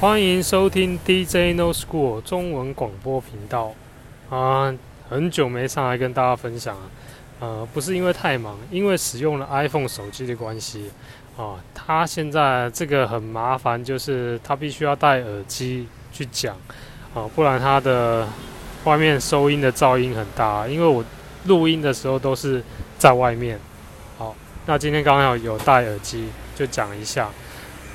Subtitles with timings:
[0.00, 3.74] 欢迎收听 DJ No School 中文广播频道
[4.30, 4.74] 啊！
[5.10, 6.82] 很久没上来跟大家分享了，
[7.40, 10.90] 呃，不是因为太忙，因为使用了 iPhone 手机的关系
[11.36, 11.62] 啊。
[11.74, 16.56] 它现在这个很麻烦，就是它必须要戴耳机去讲
[17.12, 18.26] 啊，不然它的
[18.84, 20.66] 外面收音的噪音很大。
[20.66, 21.04] 因为我
[21.44, 22.64] 录音的时候都是
[22.96, 23.60] 在外面，
[24.16, 27.28] 好，那今天刚好有戴耳机，就讲一下。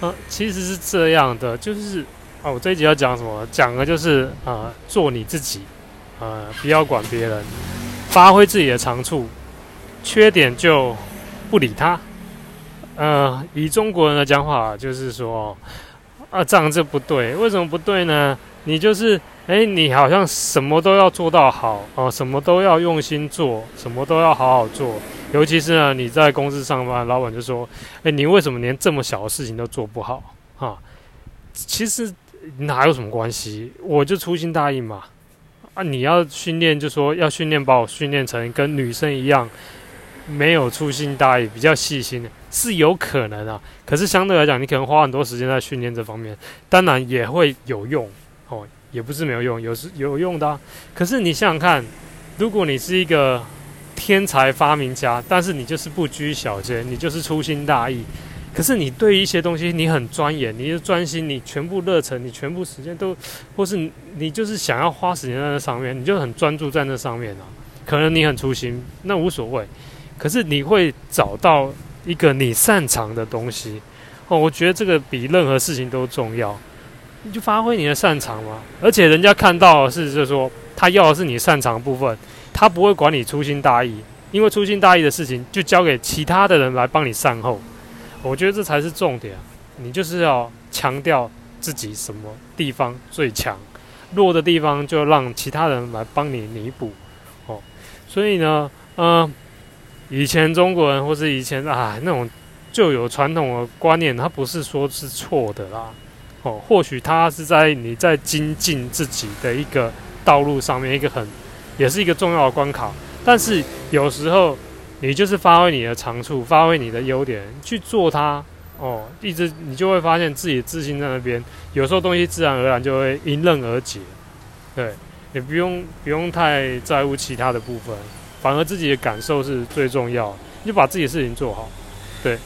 [0.02, 2.04] 呃，其实是这样的，就是
[2.44, 3.48] 哦，我这一集要讲什么？
[3.52, 5.62] 讲的就是呃，做你自己，
[6.20, 7.44] 呃，不要管别人，
[8.10, 9.28] 发挥自己的长处，
[10.04, 10.96] 缺点就
[11.50, 12.00] 不理他。
[12.98, 15.58] 呃，以中国人的讲法，就是说，
[16.30, 18.38] 啊，这样这不对，为什么不对呢？
[18.66, 25.00] 你就是，哎，你好像什么都要做到好哦，什么都要用心做，什么都要好好做。
[25.34, 27.68] 尤其是呢，你在公司上班，老板就说
[28.04, 30.22] ：“哎，你为什么连这么小的事情都做不好？”
[30.58, 30.78] 啊，
[31.54, 32.12] 其实
[32.60, 33.72] 哪有什么关系？
[33.84, 35.04] 我就粗心大意嘛。
[35.74, 39.50] 啊，你要训练，就说要训练，把我训练成跟女生一样，
[40.28, 43.62] 没有粗心大意，比较细心，是有可能啊。
[43.86, 46.36] 可是相对来讲，你可能花很多时间在训练这方面，
[46.70, 48.10] 当然也会有用，
[48.96, 50.60] 也不是没有用，有时有用的啊。
[50.94, 51.86] 可是你想想看，
[52.38, 53.44] 如果你是一个。
[53.98, 58.04] 天才发明家，但是你就是不拘小节，你就是粗心大意。
[58.54, 63.16] 可是你对一些东西你很钻研，你就专心，你全部热忱，你全部时间都，
[63.56, 67.48] 或是你就是想要花时间在那上面，你就很专注在那上面啊。
[67.86, 69.66] 可能你很粗心，那无所谓。
[70.18, 71.74] 可是你会找到
[72.06, 73.82] 一个你擅长的东西
[74.28, 76.56] 哦，我觉得这个比任何事情都重要。
[77.26, 82.18] 你就发挥你的擅长嘛，而且人家看到的是就是说他要的是你擅长的部分。
[82.58, 84.00] 他不会管你粗心大意，
[84.32, 87.60] 因为粗心大意的事情就交给其他的人来帮你善后。
[88.24, 89.36] 我觉得这才是重点，
[89.76, 93.58] 你就是要强调自己什么地方最强，
[94.14, 96.94] 弱的地方就让其他人来帮你弥补。
[97.48, 97.60] 哦，
[98.08, 99.34] 所以呢，嗯、
[100.08, 102.30] 以前中国人或是以前啊那种
[102.72, 105.90] 就有传统的观念，他不是说是错的啦。
[106.46, 109.92] 哦，或许他是在你在精进自己的一个
[110.24, 111.28] 道路上面一个很。
[111.78, 112.90] 也是一个重要的关卡，
[113.26, 113.62] 但是
[113.92, 114.58] 有时候
[115.02, 118.42] 你就是发挥你的长处，发挥你的优点去做它
[118.80, 121.44] 哦，一直你就会发现自己自信在那边。
[121.74, 124.00] 有时候东西自然而然就会迎刃而解，
[124.74, 124.94] 对，
[125.34, 127.94] 也不用不用太在乎其他的部分，
[128.42, 131.70] 反而自己的感受是最重要的，你就把自己的事情做好，
[132.24, 132.38] 对，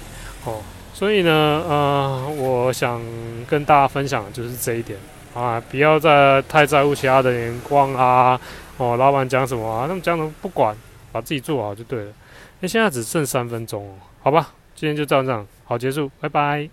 [0.43, 0.59] 哦，
[0.99, 3.01] 所以呢，呃，我想
[3.47, 4.99] 跟大家分享的就是这一点
[5.33, 8.37] 啊，不要再太在乎其他的眼光啊。
[8.75, 9.85] 哦，老板讲什么啊？
[9.87, 10.75] 那么讲什么不管，
[11.13, 12.11] 把自己做好就对了。
[12.59, 13.93] 那现在只剩三分钟哦，
[14.23, 16.69] 好吧，今天就这样这样，好结束，拜拜。